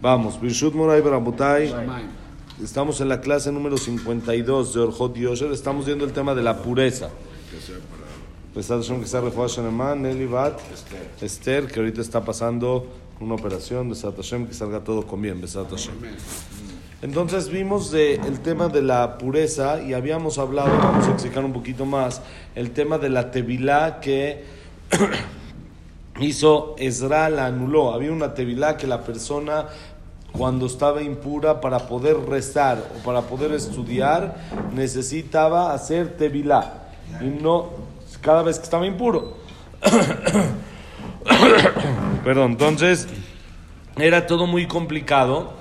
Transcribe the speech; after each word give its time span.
Vamos, 0.00 0.38
Birshut 0.38 0.74
Moray 0.74 1.00
Barabutay. 1.00 1.72
Estamos 2.62 3.00
en 3.00 3.08
la 3.08 3.20
clase 3.20 3.50
número 3.50 3.78
52 3.78 4.74
de 4.74 4.80
Orjot 4.80 5.16
Yosher. 5.16 5.52
Estamos 5.52 5.86
viendo 5.86 6.04
el 6.04 6.12
tema 6.12 6.34
de 6.34 6.42
la 6.42 6.58
pureza. 6.62 7.08
Pesad 8.54 8.76
Hashem 8.76 8.98
que 8.98 9.06
está 9.06 9.20
Refuah 9.20 9.94
Nelly 9.94 10.26
Bat, 10.26 10.60
Esther, 11.20 11.66
que 11.66 11.80
ahorita 11.80 12.02
está 12.02 12.22
pasando 12.22 12.86
una 13.20 13.34
operación. 13.34 13.88
Besat 13.88 14.16
Hashem 14.16 14.46
que 14.46 14.52
salga 14.52 14.84
todo 14.84 15.06
con 15.06 15.22
bien. 15.22 15.40
Besat 15.40 15.70
Hashem. 15.70 15.94
Entonces 17.00 17.48
vimos 17.48 17.90
de, 17.90 18.16
el 18.16 18.40
tema 18.40 18.68
de 18.68 18.82
la 18.82 19.16
pureza 19.16 19.82
y 19.82 19.94
habíamos 19.94 20.38
hablado, 20.38 20.76
vamos 20.78 21.06
a 21.06 21.12
explicar 21.12 21.44
un 21.44 21.52
poquito 21.52 21.84
más, 21.84 22.22
el 22.54 22.70
tema 22.70 22.98
de 22.98 23.10
la 23.10 23.30
tevilá 23.30 24.00
que 24.00 24.44
hizo 26.20 26.74
Ezra, 26.78 27.28
la 27.28 27.46
anuló. 27.46 27.92
Había 27.92 28.12
una 28.12 28.34
tevilá 28.34 28.76
que 28.76 28.86
la 28.86 29.02
persona 29.02 29.66
cuando 30.32 30.66
estaba 30.66 31.02
impura 31.02 31.60
para 31.60 31.86
poder 31.86 32.18
rezar 32.18 32.82
o 32.94 33.04
para 33.04 33.22
poder 33.22 33.52
estudiar 33.52 34.36
necesitaba 34.74 35.72
hacer 35.72 36.16
tevilá 36.16 36.90
y 37.20 37.24
no 37.24 37.70
cada 38.20 38.42
vez 38.42 38.58
que 38.58 38.64
estaba 38.64 38.86
impuro. 38.86 39.36
Perdón, 42.24 42.52
entonces 42.52 43.06
era 43.96 44.26
todo 44.26 44.46
muy 44.46 44.66
complicado 44.66 45.52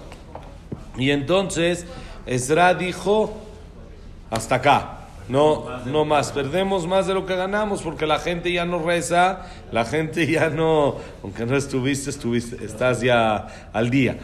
y 0.98 1.12
entonces 1.12 1.86
Ezra 2.26 2.74
dijo 2.74 3.34
hasta 4.30 4.56
acá. 4.56 5.05
No, 5.28 5.66
no 5.86 6.06
más, 6.06 6.32
perdemos 6.32 6.86
más 6.86 7.08
de 7.08 7.16
lo 7.16 7.26
que 7.26 7.36
ganamos 7.36 7.82
porque 7.82 8.06
la 8.06 8.20
gente 8.20 8.52
ya 8.52 8.66
no 8.66 8.78
reza, 8.78 9.48
la 9.72 9.84
gente 9.84 10.28
ya 10.28 10.50
no, 10.50 10.98
aunque 11.24 11.46
no 11.48 11.56
estuviste, 11.56 12.12
estuviste, 12.12 12.64
estás 12.64 13.02
ya 13.02 13.48
al 13.74 13.90
día 13.90 14.18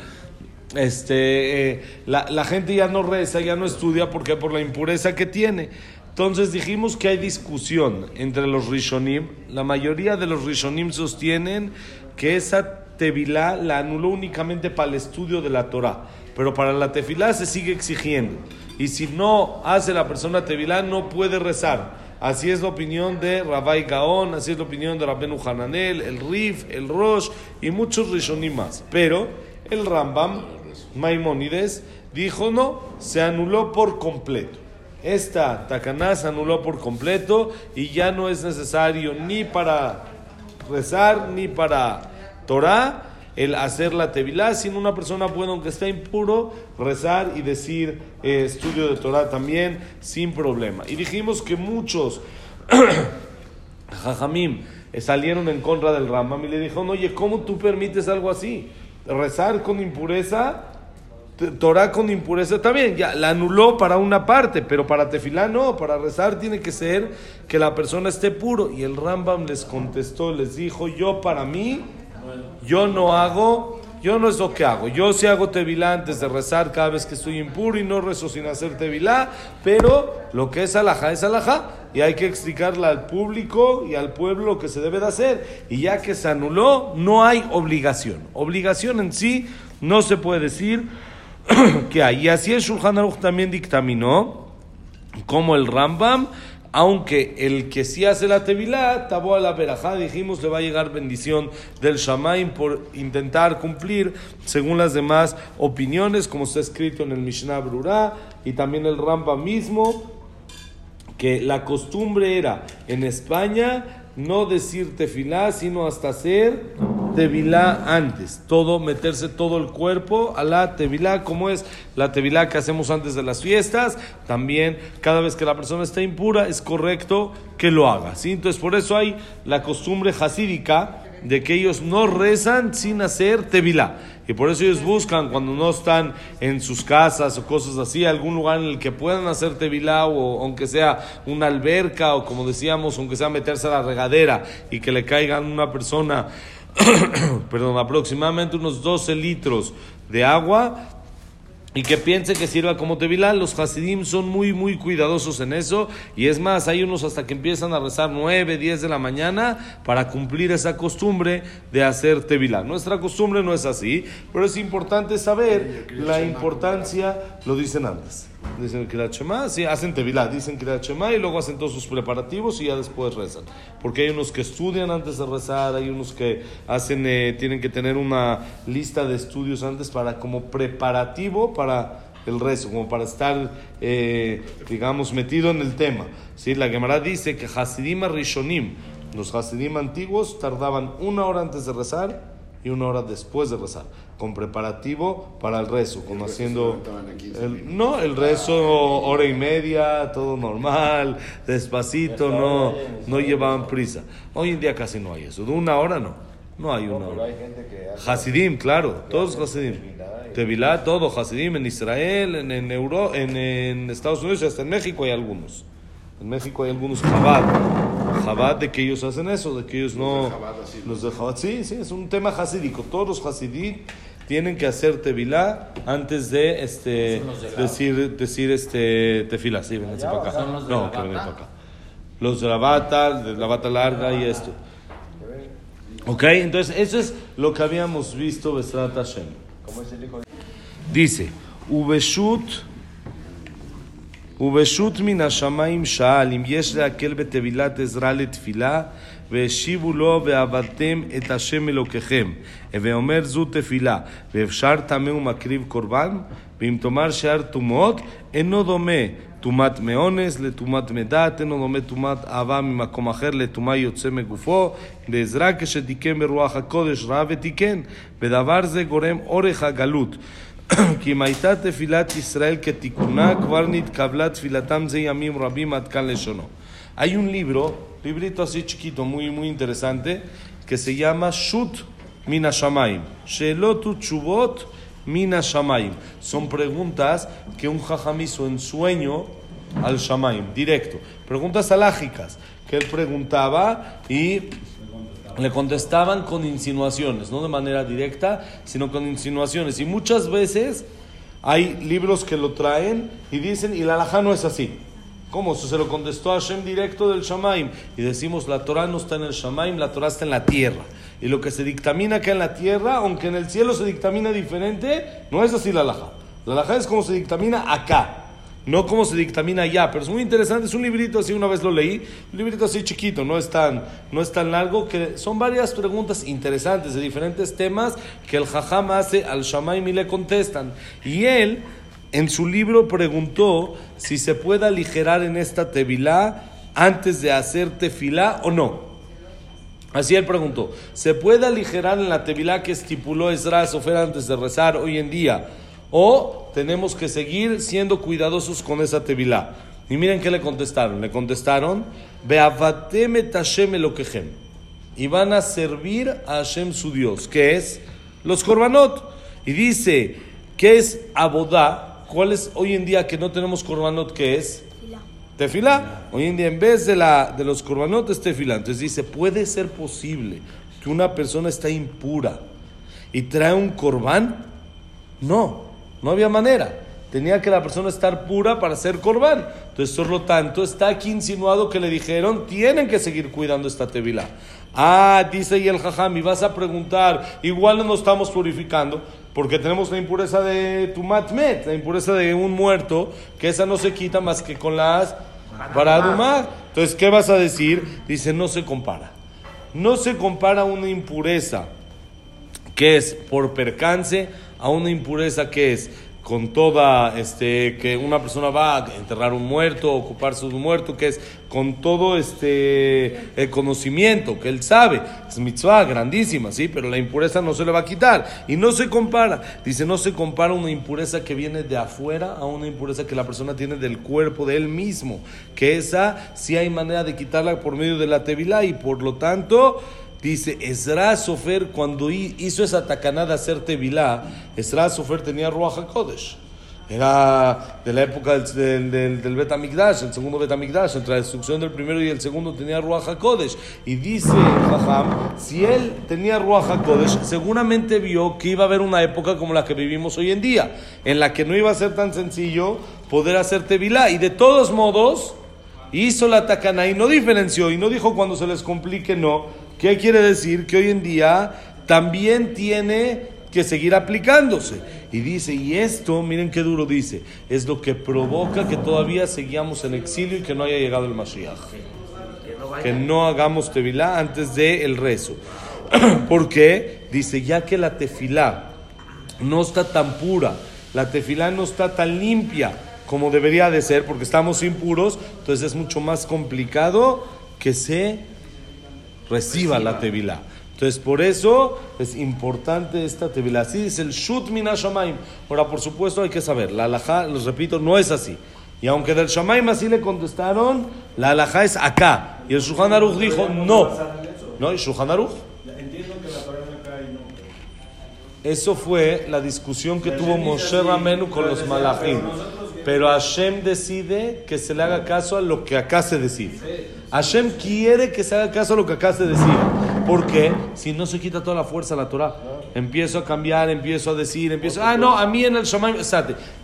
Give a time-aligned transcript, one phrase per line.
[0.75, 5.15] este, eh, la, la, gente ya no reza, ya no estudia, porque Por la impureza
[5.15, 5.69] que tiene.
[6.09, 9.27] Entonces dijimos que hay discusión entre los Rishonim.
[9.49, 11.71] La mayoría de los Rishonim sostienen
[12.15, 16.05] que esa tevilá la anuló únicamente para el estudio de la Torah,
[16.35, 18.37] pero para la tefilá se sigue exigiendo.
[18.81, 21.91] Y si no hace la persona tevilá, no puede rezar.
[22.19, 26.19] Así es la opinión de Rabbi Gaon, así es la opinión de Rabbenu Hananel, el
[26.19, 27.29] Rif, el Rosh
[27.61, 28.59] y muchos Rishonim.
[28.89, 29.27] Pero
[29.69, 30.41] el Rambam
[30.95, 34.57] Maimónides dijo no, se anuló por completo.
[35.03, 40.05] Esta tacaná se anuló por completo y ya no es necesario ni para
[40.67, 42.09] rezar ni para
[42.47, 48.01] Torah el hacer la tevilá, sino una persona buena, aunque esté impuro, rezar y decir
[48.23, 50.83] eh, estudio de Torah también sin problema.
[50.87, 52.21] Y dijimos que muchos
[54.03, 54.61] jajamim
[54.99, 58.69] salieron en contra del Rambam y le dijeron, oye, ¿cómo tú permites algo así?
[59.05, 60.71] Rezar con impureza
[61.49, 65.75] Torah con impureza está bien, ya la anuló para una parte, pero para tefilá no,
[65.75, 67.11] para rezar tiene que ser
[67.47, 68.71] que la persona esté puro.
[68.71, 71.81] Y el Rambam les contestó, les dijo, yo para mí,
[72.65, 74.87] yo no hago, yo no es lo que hago.
[74.87, 78.29] Yo sí hago tevilá antes de rezar cada vez que estoy impuro y no rezo
[78.29, 79.29] sin hacer tevilá,
[79.63, 84.13] pero lo que es alajá es alajá y hay que explicarle al público y al
[84.13, 85.65] pueblo lo que se debe de hacer.
[85.69, 88.19] Y ya que se anuló, no hay obligación.
[88.33, 89.47] Obligación en sí
[89.81, 90.87] no se puede decir
[91.89, 92.25] que hay.
[92.25, 94.47] Y así el Shulchan Aruch también dictaminó,
[95.25, 96.27] como el Rambam,
[96.73, 100.61] aunque el que sí hace la tevilá, tabó a la verajá, dijimos, le va a
[100.61, 101.49] llegar bendición
[101.81, 104.13] del Shamaim por intentar cumplir
[104.45, 108.13] según las demás opiniones, como está escrito en el Mishnah Brurá,
[108.45, 110.11] y también el Rambam mismo,
[111.17, 116.73] que la costumbre era en España no decir tefilá, sino hasta hacer
[117.15, 118.41] tevilá antes.
[118.47, 123.15] Todo, meterse todo el cuerpo a la tevilá, como es la tevilá que hacemos antes
[123.15, 123.97] de las fiestas.
[124.27, 128.13] También, cada vez que la persona está impura, es correcto que lo haga.
[128.23, 133.97] Entonces, por eso hay la costumbre jasídica de que ellos no rezan sin hacer tevilá.
[134.27, 138.35] Y por eso ellos buscan, cuando no están en sus casas o cosas así, algún
[138.35, 142.97] lugar en el que puedan hacer tevilá, o aunque sea una alberca, o como decíamos,
[142.97, 146.27] aunque sea meterse a la regadera y que le caigan una persona,
[147.49, 149.73] perdón, aproximadamente unos 12 litros
[150.09, 151.00] de agua,
[151.73, 153.33] y que piense que sirva como tevilá.
[153.33, 155.87] Los hasidim son muy, muy cuidadosos en eso.
[156.15, 159.79] Y es más, hay unos hasta que empiezan a rezar 9, 10 de la mañana
[159.85, 162.63] para cumplir esa costumbre de hacer tevilá.
[162.63, 168.30] Nuestra costumbre no es así, pero es importante saber la importancia, lo dicen antes.
[168.59, 169.09] Dicen que la
[169.49, 170.79] sí, hacen tevilá, dicen que la
[171.11, 173.43] y luego hacen todos sus preparativos y ya después rezan.
[173.81, 177.69] Porque hay unos que estudian antes de rezar, hay unos que hacen, eh, tienen que
[177.69, 183.51] tener una lista de estudios antes para como preparativo para el rezo, como para estar,
[183.79, 186.05] eh, digamos, metido en el tema.
[186.35, 186.53] ¿Sí?
[186.55, 188.75] La Gemara dice que Hasidim Rishonim,
[189.15, 193.85] los Hasidim antiguos, tardaban una hora antes de rezar y una hora después de rezar,
[194.17, 196.81] con preparativo para el rezo, como haciendo...
[197.41, 198.53] El, no, el rezo
[199.01, 201.17] hora y media, todo normal,
[201.47, 202.73] despacito, no,
[203.07, 204.03] no llevaban prisa.
[204.33, 206.13] Hoy en día casi no hay eso, de una hora no,
[206.57, 207.25] no hay una hora.
[208.05, 209.75] Hasidim, claro, todos Hasidim.
[210.33, 215.03] Tevilá, todo, Hasidim, en Israel, en, en, Euro, en, en Estados Unidos, hasta en México
[215.03, 215.65] hay algunos.
[216.21, 217.43] En México hay algunos Chabad.
[218.23, 220.31] Chabad de que ellos hacen eso, de que ellos no.
[220.85, 222.83] Los de Chabad, sí, sí, es un tema hasídico.
[222.83, 223.83] Todos los hasidí
[224.27, 227.21] tienen que hacer tevilá antes de este
[227.57, 229.63] decir decir este tefilá.
[229.63, 230.45] Sí, vengan para acá.
[230.69, 231.47] No, que vengan para acá.
[232.19, 234.51] Los de la bata, de la bata larga y esto.
[236.05, 239.25] Ok, entonces eso es lo que habíamos visto Besrat Hashem.
[240.91, 241.29] Dice,
[241.69, 242.41] Ubeshut,
[244.41, 248.81] ובשו"ת מן השמיים שאל אם יש להקל בטבילת עזרה לתפילה
[249.31, 252.31] והשיבו לו ועבדתם את השם אלוקיכם.
[252.73, 253.99] הווי אומר זו תפילה
[254.33, 256.17] ואפשר טמא ומקריב קורבן
[256.61, 258.01] ואם תאמר שאר טומאות
[258.33, 259.01] אינו דומה
[259.39, 264.73] טומאת מאונס לטומאת מדת, אינו דומה טומאת אהבה ממקום אחר לטומאה יוצא מגופו,
[265.07, 267.81] בעזרה כשתיקן ברוח הקודש ראה ותיקן,
[268.21, 270.15] ודבר זה גורם אורך הגלות.
[271.00, 276.42] כי אם הייתה תפילת ישראל כתיקונה, כבר נתקבלה תפילתם זה ימים רבים עד כאן לשונו.
[276.98, 280.22] Hay un libro, librito así chiquito, muy, muy interesante,
[280.66, 281.84] que se llama Shut
[282.26, 283.02] Mina Shamaim.
[283.26, 284.66] Shelot Chubot
[285.06, 285.92] Mina Shamaim.
[286.20, 289.26] Son preguntas que un jajam hizo en sueño
[289.84, 290.98] al Shamaim, directo.
[291.28, 294.40] Preguntas alágicas, que él preguntaba y
[295.37, 299.79] le contestaban con insinuaciones, no de manera directa, sino con insinuaciones.
[299.79, 300.85] Y muchas veces
[301.41, 304.77] hay libros que lo traen y dicen, y la alajá no es así.
[305.29, 305.55] ¿Cómo?
[305.55, 307.69] Se lo contestó a Hashem directo del Shamaim.
[307.95, 310.83] Y decimos, la Torah no está en el Shamaim, la Torah está en la tierra.
[311.21, 314.31] Y lo que se dictamina acá en la tierra, aunque en el cielo se dictamina
[314.31, 316.11] diferente, no es así la alajá.
[316.45, 318.20] La alajá es como se dictamina acá
[318.65, 321.63] no como se dictamina allá, pero es muy interesante, es un librito así, una vez
[321.63, 325.39] lo leí, un librito así chiquito, no es tan, no es tan largo, que son
[325.39, 327.95] varias preguntas interesantes de diferentes temas
[328.27, 330.73] que el jajam hace al Shamaim y le contestan.
[331.03, 331.63] Y él,
[332.11, 336.43] en su libro, preguntó si se puede aligerar en esta tevilá
[336.75, 338.91] antes de hacer tefilá o no.
[339.93, 344.35] Así él preguntó, ¿se puede aligerar en la tevilá que estipuló Esdras Ofer antes de
[344.37, 345.49] rezar hoy en día?
[345.89, 349.55] ¿O tenemos que seguir siendo cuidadosos con esa tevilá?
[349.89, 351.01] Y miren qué le contestaron.
[351.01, 351.83] Le contestaron,
[353.75, 354.29] Elokehem.
[354.95, 357.81] Y van a servir a Hashem su Dios, que es
[358.23, 359.03] los korbanot.
[359.45, 360.17] Y dice,
[360.55, 362.05] ¿qué es abodá?
[362.07, 364.13] ¿Cuál es hoy en día que no tenemos korbanot?
[364.13, 364.63] ¿Qué es?
[365.37, 366.03] Tefilá.
[366.11, 368.55] Hoy en día en vez de, la, de los korbanot es tefilá.
[368.55, 370.39] Entonces dice, puede ser posible
[370.83, 372.39] que una persona está impura
[373.11, 374.45] y trae un corbán.
[375.19, 375.70] No,
[376.01, 376.73] no había manera.
[377.11, 379.45] Tenía que la persona estar pura para ser corbán.
[379.69, 383.87] Entonces, por lo tanto, está aquí insinuado que le dijeron, tienen que seguir cuidando esta
[383.87, 384.29] tevilá.
[384.73, 389.01] Ah, dice y el jajam, y vas a preguntar, igual no nos estamos purificando,
[389.33, 393.77] porque tenemos la impureza de tu matmet, la impureza de un muerto, que esa no
[393.77, 395.13] se quita más que con las
[395.73, 396.47] paradumá.
[396.69, 398.01] Entonces, ¿qué vas a decir?
[398.07, 399.11] Dice, no se compara.
[399.73, 401.67] No se compara una impureza
[402.75, 404.29] que es por percance
[404.61, 405.89] a una impureza que es
[406.23, 410.95] con toda, este, que una persona va a enterrar un muerto, ocuparse de un muerto,
[410.95, 411.19] que es
[411.49, 417.53] con todo este conocimiento que él sabe, es mitzvah grandísima, sí, pero la impureza no
[417.53, 418.45] se le va a quitar.
[418.47, 422.45] Y no se compara, dice no se compara una impureza que viene de afuera a
[422.45, 425.19] una impureza que la persona tiene del cuerpo de él mismo,
[425.55, 429.15] que esa sí hay manera de quitarla por medio de la tevilá y por lo
[429.15, 429.81] tanto
[430.21, 434.23] Dice, Ezra Sofer, cuando hizo esa tacanada hacer Tevilá,
[434.55, 436.37] Ezra Sofer tenía Ruach HaKodesh.
[436.87, 442.03] Era de la época del, del, del, el segundo Betamigdash, entre la destrucción del primero
[442.03, 443.57] y el segundo tenía Ruach HaKodesh.
[443.85, 444.33] Y dice
[444.69, 449.53] Jajam, si él tenía Ruach HaKodesh, seguramente vio que iba a haber una época como
[449.53, 452.77] la que vivimos hoy en día, en la que no iba a ser tan sencillo
[453.09, 454.09] poder hacer Tevilá.
[454.11, 455.33] Y de todos modos,
[455.91, 459.97] hizo la tacana y no diferenció y no dijo cuando se les complique, no ¿Qué
[459.97, 460.67] quiere decir?
[460.67, 461.53] Que hoy en día
[461.87, 464.75] también tiene que seguir aplicándose.
[465.11, 469.83] Y dice, y esto, miren qué duro dice, es lo que provoca que todavía seguíamos
[469.83, 471.57] en exilio y que no haya llegado el Mashiach.
[472.83, 475.35] Que no hagamos tefilá antes del rezo.
[476.29, 477.07] ¿Por qué?
[477.11, 478.73] Dice, ya que la tefilá
[479.39, 480.53] no está tan pura,
[480.93, 482.77] la tefilá no está tan limpia
[483.11, 487.25] como debería de ser, porque estamos impuros, entonces es mucho más complicado
[487.59, 488.19] que se
[489.29, 490.39] reciba la tevilá.
[490.75, 493.61] Entonces, por eso es importante esta tevilá.
[493.61, 495.17] Así es el shut minashamaim.
[495.49, 498.37] Ahora, por supuesto, hay que saber, la alajá, les repito, no es así.
[498.81, 500.87] Y aunque del shamaim así le contestaron,
[501.17, 502.37] la alajá es acá.
[502.47, 503.89] Y el Shulchan Aruch dijo, no.
[504.57, 504.71] ¿No?
[504.71, 505.31] ¿Y Shulchan Aruch?
[508.41, 512.21] Eso fue la discusión que tuvo Moshe Ramenu con los malachim.
[512.83, 516.59] Pero Hashem decide que se le haga caso a lo que acá se decide.
[517.11, 519.47] Hashem quiere que se haga caso a lo que acá se decide.
[520.07, 520.51] ¿Por qué?
[520.73, 522.35] Si no se quita toda la fuerza la Torah.
[522.73, 524.81] Empiezo a cambiar, empiezo a decir, empiezo.
[524.81, 525.97] Ah, no, a mí en el Shamaim.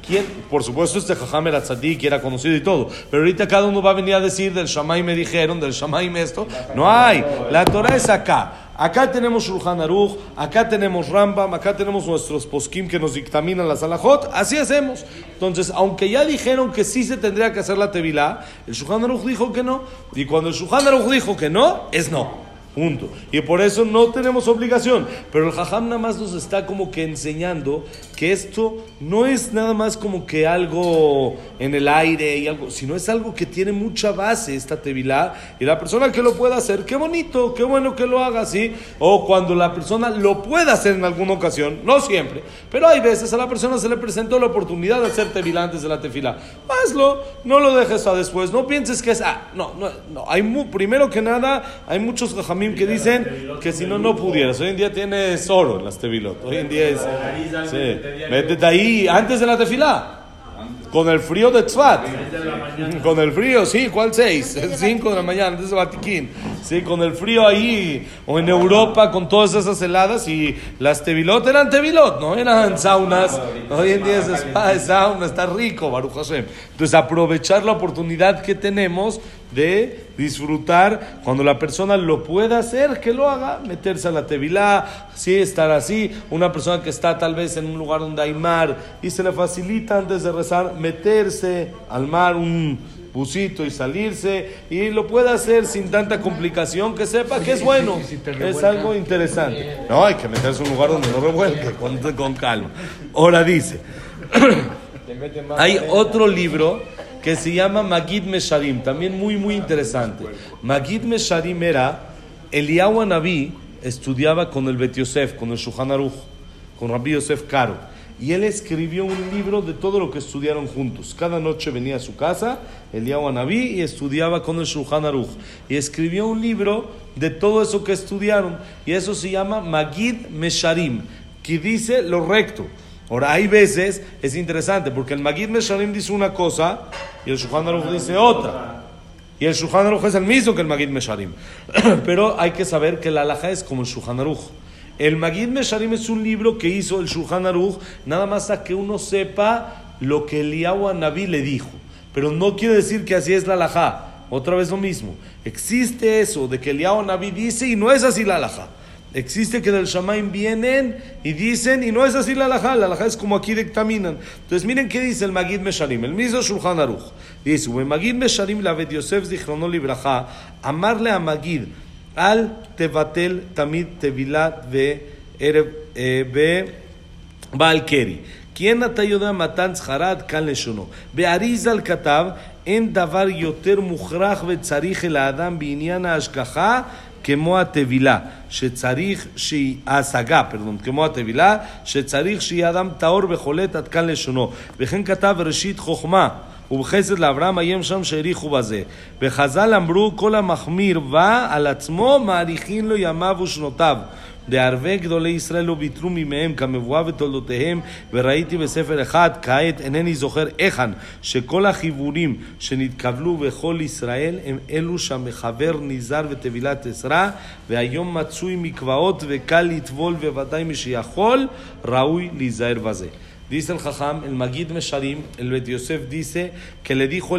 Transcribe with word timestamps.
¿quién? 0.05 0.25
Por 0.49 0.63
supuesto, 0.63 0.99
este 0.99 1.15
Jajam 1.15 1.47
era 1.47 1.61
era 2.01 2.21
conocido 2.21 2.55
y 2.55 2.61
todo. 2.61 2.89
Pero 3.11 3.23
ahorita 3.23 3.47
cada 3.47 3.65
uno 3.65 3.81
va 3.81 3.91
a 3.91 3.93
venir 3.93 4.15
a 4.15 4.21
decir 4.21 4.53
del 4.53 4.67
Shamaim 4.67 5.05
me 5.05 5.15
dijeron, 5.15 5.59
del 5.59 5.71
Shamaim 5.71 6.15
esto. 6.15 6.47
No 6.75 6.89
hay. 6.89 7.23
La 7.51 7.65
Torah 7.65 7.95
es 7.95 8.09
acá. 8.09 8.66
Acá 8.77 9.11
tenemos 9.11 9.43
Shulchan 9.43 9.81
Aruch, 9.81 10.17
acá 10.35 10.69
tenemos 10.69 11.09
Rambam, 11.09 11.51
acá 11.53 11.75
tenemos 11.75 12.05
nuestros 12.05 12.45
poskim 12.45 12.87
que 12.87 12.99
nos 12.99 13.15
dictaminan 13.15 13.67
la 13.67 13.75
salahot, 13.75 14.29
así 14.33 14.55
hacemos. 14.57 15.03
Entonces, 15.33 15.71
aunque 15.73 16.09
ya 16.09 16.23
dijeron 16.23 16.71
que 16.71 16.83
sí 16.83 17.03
se 17.03 17.17
tendría 17.17 17.51
que 17.51 17.59
hacer 17.59 17.77
la 17.77 17.91
tevilá, 17.91 18.45
el 18.67 18.75
Shulchan 18.75 19.03
Aruch 19.03 19.23
dijo 19.23 19.51
que 19.51 19.63
no, 19.63 19.81
y 20.13 20.25
cuando 20.25 20.49
el 20.49 20.55
Shulchan 20.55 20.87
Aruch 20.87 21.09
dijo 21.09 21.35
que 21.35 21.49
no, 21.49 21.89
es 21.91 22.11
no. 22.11 22.46
Punto. 22.77 23.09
Y 23.31 23.41
por 23.41 23.59
eso 23.59 23.85
no 23.85 24.11
tenemos 24.11 24.47
obligación. 24.47 25.07
Pero 25.31 25.47
el 25.47 25.51
jajam 25.51 25.85
nada 25.85 25.97
más 25.97 26.19
nos 26.19 26.35
está 26.35 26.67
como 26.67 26.91
que 26.91 27.01
enseñando 27.01 27.83
que 28.15 28.31
esto 28.31 28.85
no 28.99 29.25
es 29.25 29.51
nada 29.51 29.73
más 29.73 29.97
como 29.97 30.27
que 30.27 30.45
algo 30.45 31.37
en 31.57 31.73
el 31.73 31.87
aire 31.87 32.37
y 32.37 32.47
algo, 32.47 32.69
sino 32.69 32.95
es 32.95 33.09
algo 33.09 33.33
que 33.33 33.47
tiene 33.47 33.71
mucha 33.71 34.11
base 34.11 34.55
esta 34.55 34.79
tevilá. 34.79 35.33
Y 35.59 35.65
la 35.65 35.79
persona 35.79 36.11
que 36.11 36.21
lo 36.21 36.35
pueda 36.35 36.57
hacer, 36.57 36.85
qué 36.85 36.95
bonito, 36.95 37.55
qué 37.55 37.63
bueno 37.63 37.95
que 37.95 38.05
lo 38.05 38.23
haga 38.23 38.41
así. 38.41 38.75
O 38.99 39.25
cuando 39.25 39.55
la 39.55 39.73
persona 39.73 40.11
lo 40.11 40.43
pueda 40.43 40.73
hacer 40.73 40.97
en 40.97 41.03
alguna 41.03 41.33
ocasión, 41.33 41.79
no 41.83 41.99
siempre, 41.99 42.43
pero 42.69 42.87
hay 42.87 42.99
veces 42.99 43.33
a 43.33 43.37
la 43.37 43.49
persona 43.49 43.79
se 43.79 43.89
le 43.89 43.97
presentó 43.97 44.37
la 44.37 44.45
oportunidad 44.45 45.01
de 45.01 45.07
hacer 45.07 45.33
tevilá 45.33 45.63
antes 45.63 45.81
de 45.81 45.89
la 45.89 45.99
tefilá. 45.99 46.37
Hazlo, 46.69 47.23
no 47.43 47.59
lo 47.59 47.75
dejes 47.75 48.05
a 48.05 48.13
después, 48.13 48.51
no 48.51 48.67
pienses 48.67 49.01
que 49.01 49.09
es, 49.09 49.21
ah, 49.21 49.47
no, 49.55 49.73
no, 49.79 49.89
no. 50.13 50.25
Hay 50.29 50.43
primero 50.71 51.09
que 51.09 51.23
nada, 51.23 51.83
hay 51.87 51.97
muchos 51.97 52.35
jajamim 52.35 52.66
que 52.75 52.87
dicen 52.87 53.27
que 53.61 53.71
si 53.71 53.85
no, 53.85 53.97
no 53.97 54.15
pudieras. 54.15 54.59
Hoy 54.59 54.69
en 54.69 54.77
día 54.77 54.91
tienes 54.91 55.49
oro 55.49 55.79
en 55.79 55.85
las 55.85 55.97
tevilot. 55.97 56.43
Hoy 56.45 56.57
en 56.57 56.69
día 56.69 56.89
es. 56.89 57.01
Sí. 57.69 57.99
Métete 58.29 58.65
ahí 58.65 59.07
antes 59.07 59.39
de 59.39 59.45
la 59.45 59.57
tefilá. 59.57 60.17
Con 60.91 61.09
el 61.09 61.19
frío 61.19 61.51
de 61.51 61.63
Tzfat. 61.63 62.05
Con 63.03 63.19
el 63.19 63.31
frío, 63.33 63.65
sí, 63.65 63.89
¿cuál 63.89 64.13
seis? 64.13 64.57
5 64.75 65.09
de 65.09 65.15
la 65.15 65.21
mañana, 65.21 65.57
antes 65.57 65.69
de 65.69 65.75
Batiquín. 65.75 66.29
Sí, 66.63 66.81
con 66.81 67.01
el 67.01 67.13
frío 67.13 67.45
ahí. 67.45 68.07
O 68.25 68.39
en 68.39 68.47
Europa, 68.47 69.11
con 69.11 69.27
todas 69.27 69.53
esas 69.53 69.81
heladas. 69.81 70.27
Y 70.27 70.55
las 70.79 71.03
tevilot 71.03 71.45
eran 71.45 71.69
tevilot, 71.69 72.21
no 72.21 72.35
eran 72.35 72.77
saunas. 72.77 73.39
Hoy 73.69 73.91
en 73.91 74.03
día 74.03 74.19
es 74.19 74.27
spa, 74.27 74.71
es 74.71 74.83
sauna, 74.83 75.25
está 75.25 75.45
rico, 75.45 75.91
Baruch 75.91 76.13
Hashem. 76.13 76.45
Entonces, 76.71 76.93
aprovechar 76.93 77.65
la 77.65 77.73
oportunidad 77.73 78.41
que 78.41 78.55
tenemos 78.55 79.19
de 79.51 80.07
disfrutar 80.17 81.19
cuando 81.23 81.43
la 81.43 81.57
persona 81.57 81.95
lo 81.97 82.23
pueda 82.23 82.59
hacer, 82.59 82.99
que 82.99 83.13
lo 83.13 83.29
haga, 83.29 83.59
meterse 83.65 84.07
a 84.07 84.11
la 84.11 84.27
tevilá, 84.27 85.09
sí, 85.15 85.35
estar 85.35 85.71
así, 85.71 86.11
una 86.29 86.51
persona 86.51 86.83
que 86.83 86.89
está 86.89 87.17
tal 87.17 87.35
vez 87.35 87.57
en 87.57 87.65
un 87.65 87.77
lugar 87.77 88.01
donde 88.01 88.21
hay 88.21 88.33
mar 88.33 88.77
y 89.01 89.09
se 89.09 89.23
le 89.23 89.31
facilita 89.31 89.99
antes 89.99 90.23
de 90.23 90.31
rezar 90.31 90.73
meterse 90.73 91.71
al 91.89 92.07
mar 92.07 92.35
un 92.35 92.77
busito 93.13 93.65
y 93.65 93.71
salirse 93.71 94.57
y 94.69 94.91
lo 94.91 95.07
puede 95.07 95.29
hacer 95.31 95.65
sin 95.65 95.89
tanta 95.89 96.21
complicación 96.21 96.93
que 96.93 97.07
sepa 97.07 97.39
que 97.39 97.53
es 97.53 97.63
bueno, 97.63 97.99
es 97.99 98.63
algo 98.63 98.93
interesante. 98.93 99.77
No, 99.89 100.05
hay 100.05 100.15
que 100.15 100.27
meterse 100.27 100.61
en 100.61 100.69
un 100.69 100.75
lugar 100.75 100.91
donde 100.91 101.09
no 101.09 101.19
revuelque, 101.19 101.71
con, 101.71 101.97
con 102.13 102.35
calma. 102.35 102.69
Ahora 103.15 103.43
dice, 103.43 103.79
hay 105.57 105.79
otro 105.89 106.27
libro 106.27 106.83
que 107.27 107.35
se 107.35 107.53
llama 107.53 107.83
Magid 107.83 108.23
Mesharim, 108.23 108.81
también 108.81 109.19
muy, 109.19 109.35
muy 109.35 109.55
interesante. 109.55 110.23
Magid 110.61 111.01
Mesharim 111.01 111.61
era, 111.61 112.13
Eliyahu 112.53 113.05
Naví 113.05 113.51
estudiaba 113.83 114.49
con 114.49 114.65
el 114.69 114.77
Bet 114.77 114.95
Yosef, 114.95 115.33
con 115.33 115.51
el 115.51 115.57
Shulchan 115.57 115.91
Aruch, 115.91 116.13
con 116.79 116.89
Rabbi 116.89 117.11
Yosef 117.11 117.43
Caro. 117.43 117.75
Y 118.17 118.31
él 118.31 118.45
escribió 118.45 119.03
un 119.03 119.29
libro 119.33 119.61
de 119.61 119.73
todo 119.73 119.99
lo 119.99 120.09
que 120.09 120.19
estudiaron 120.19 120.67
juntos. 120.67 121.13
Cada 121.19 121.41
noche 121.41 121.69
venía 121.69 121.97
a 121.97 121.99
su 121.99 122.15
casa, 122.15 122.59
Eliyahu 122.93 123.29
Naví, 123.33 123.73
y 123.73 123.81
estudiaba 123.81 124.41
con 124.41 124.59
el 124.59 124.65
Shulchan 124.65 125.03
Aruch. 125.03 125.27
Y 125.67 125.75
escribió 125.75 126.27
un 126.27 126.41
libro 126.41 126.89
de 127.17 127.29
todo 127.29 127.61
eso 127.61 127.83
que 127.83 127.91
estudiaron. 127.91 128.57
Y 128.85 128.93
eso 128.93 129.13
se 129.13 129.31
llama 129.31 129.59
Magid 129.59 130.27
Mesharim, 130.29 131.01
que 131.43 131.59
dice 131.59 132.03
lo 132.03 132.25
recto. 132.25 132.67
Ahora, 133.09 133.31
hay 133.31 133.47
veces, 133.47 134.01
es 134.21 134.35
interesante, 134.35 134.91
porque 134.91 135.13
el 135.13 135.21
Magid 135.21 135.49
Mesharim 135.49 135.93
dice 135.93 136.11
una 136.11 136.33
cosa 136.33 136.81
y 137.25 137.31
el 137.31 137.37
Shulchan 137.37 137.67
Aruch 137.67 137.85
dice 137.85 138.17
otra. 138.17 138.83
Y 139.39 139.45
el 139.45 139.53
Shulchan 139.53 139.85
Aruch 139.87 140.03
es 140.03 140.15
el 140.15 140.23
mismo 140.23 140.53
que 140.53 140.61
el 140.61 140.67
Magid 140.67 140.89
Mesharim. 140.89 141.33
Pero 142.05 142.39
hay 142.39 142.51
que 142.51 142.65
saber 142.65 142.99
que 142.99 143.11
la 143.11 143.21
alhaja 143.21 143.49
es 143.49 143.63
como 143.63 143.83
el 143.83 143.87
Shulchan 143.87 144.19
Aruch. 144.19 144.39
El 144.97 145.15
Magid 145.15 145.47
Mesharim 145.47 145.93
es 145.93 146.09
un 146.09 146.23
libro 146.23 146.57
que 146.57 146.67
hizo 146.67 146.99
el 146.99 147.07
Shulchan 147.07 147.45
Aruch 147.45 147.77
nada 148.05 148.25
más 148.25 148.49
a 148.49 148.63
que 148.63 148.73
uno 148.73 148.97
sepa 148.97 149.95
lo 149.99 150.25
que 150.25 150.41
Eliyahu 150.41 150.93
Naví 150.93 151.27
le 151.27 151.41
dijo. 151.41 151.69
Pero 152.13 152.31
no 152.31 152.55
quiere 152.55 152.75
decir 152.75 153.05
que 153.05 153.15
así 153.15 153.33
es 153.33 153.47
la 153.47 153.53
alhaja. 153.53 154.25
Otra 154.29 154.55
vez 154.55 154.69
lo 154.69 154.77
mismo. 154.77 155.15
Existe 155.45 156.19
eso 156.19 156.47
de 156.47 156.59
que 156.59 156.71
Eliyahu 156.71 157.03
Naví 157.03 157.31
dice 157.31 157.67
y 157.67 157.75
no 157.75 157.91
es 157.91 158.03
así 158.03 158.23
la 158.23 158.37
alhaja. 158.37 158.67
Existe 159.13 159.61
que 159.61 159.71
del 159.71 159.85
Shamaim 159.85 160.31
vienen 160.31 160.97
y 161.23 161.33
dicen, 161.33 161.81
y 161.81 161.91
no 161.91 162.05
es 162.05 162.13
así 162.13 162.35
la 162.35 162.45
halajá, 162.45 162.75
la 162.75 162.87
halajá 162.87 163.05
es 163.05 163.17
como 163.17 163.35
aquí 163.35 163.55
dictaminan. 163.55 164.17
Entonces 164.43 164.65
miren 164.65 164.89
qué 164.89 164.99
dice 164.99 165.25
el 165.25 165.31
Magid 165.31 165.61
Mesharim, 165.61 166.03
el 166.03 166.13
mismo 166.13 166.41
Shulchan 166.41 166.79
Aruch. 166.79 167.11
Dice, 167.43 167.69
el 167.71 167.85
Magid 167.85 168.15
Mesharim 168.15 168.61
la 168.61 168.77
Yosef 168.83 169.25
zichrono 169.25 169.67
libraja, 169.67 170.27
amarle 170.61 171.09
a 171.09 171.19
Magid, 171.19 171.63
al 172.15 172.65
tevatel 172.75 173.43
tamid 173.53 173.87
tevilat 174.01 174.65
eh, 174.65 174.67
ve 174.71 175.13
erev 175.39 176.33
ve 176.33 176.73
balkeri. 177.53 178.21
¿Quién 178.53 178.81
te 178.95 179.01
ayuda 179.01 179.29
a 179.29 179.33
matar 179.33 179.75
Zharad 179.75 180.25
Kan 180.25 180.47
Leshono? 180.47 180.89
Beariz 181.13 181.67
al 181.67 181.83
Katab, 181.83 182.37
en 182.65 182.91
davar 182.91 183.29
yoter 183.29 183.79
muhrach 183.79 184.43
ve 184.43 184.57
tzarich 184.57 185.03
el 185.03 185.15
Adam 185.15 185.59
binyan 185.59 186.07
ashgaha, 186.07 186.87
כמו 187.27 187.59
הטבילה, 187.59 188.19
שצריך 188.49 189.27
שהיא, 189.35 189.75
ההשגה, 189.87 190.43
פרדון, 190.43 190.77
כמו 190.83 191.05
הטבילה, 191.05 191.57
שצריך 191.85 192.41
שיהיה 192.41 192.69
אדם 192.69 192.89
טהור 192.97 193.21
וחולט 193.29 193.75
עד 193.75 193.87
כאן 193.87 194.07
לשונו. 194.07 194.51
וכן 194.79 195.03
כתב 195.03 195.35
ראשית 195.39 195.79
חוכמה. 195.79 196.29
ובחסד 196.71 197.19
לאברהם 197.19 197.59
איים 197.59 197.83
שם 197.83 198.03
שהאריכו 198.03 198.49
בזה. 198.49 198.81
וחז"ל 199.21 199.73
אמרו 199.73 200.11
כל 200.15 200.35
המחמיר 200.35 200.99
בא 200.99 201.47
על 201.49 201.67
עצמו 201.67 202.19
מאריכין 202.25 202.87
לו 202.87 202.97
ימיו 202.97 203.37
ושנותיו. 203.43 203.97
דערבי 204.49 204.97
גדולי 204.97 205.29
ישראל 205.29 205.65
לא 205.65 205.75
ויתרו 205.79 206.09
ממהם 206.09 206.53
כמבואה 206.53 207.03
בתולדותיהם 207.03 207.79
וראיתי 208.13 208.57
בספר 208.57 209.01
אחד 209.01 209.29
כעת 209.41 209.81
אינני 209.81 210.15
זוכר 210.15 210.47
היכן 210.57 210.89
שכל 211.21 211.65
החיבורים 211.65 212.35
שנתקבלו 212.59 213.37
בכל 213.37 213.77
ישראל 213.81 214.35
הם 214.45 214.57
אלו 214.69 214.99
שהמחבר 214.99 215.79
נזהר 215.81 216.25
וטבילת 216.29 216.85
עזרה 216.85 217.31
והיום 217.69 218.17
מצוי 218.17 218.55
מקוואות 218.55 219.23
וקל 219.27 219.61
לטבול 219.61 220.13
בוודאי 220.13 220.63
מי 220.63 220.75
שיכול 220.75 221.47
ראוי 221.85 222.29
להיזהר 222.37 222.79
בזה. 222.79 223.07
El 223.49 223.79
Jajam, 223.79 224.23
el 224.25 224.35
Magid 224.35 224.71
Mesharim, 224.73 225.19
el 225.37 225.49
Bet 225.49 225.69
Yosef 225.69 226.09
dice 226.09 226.51
que 226.83 226.95
le 226.95 227.07
dijo 227.07 227.37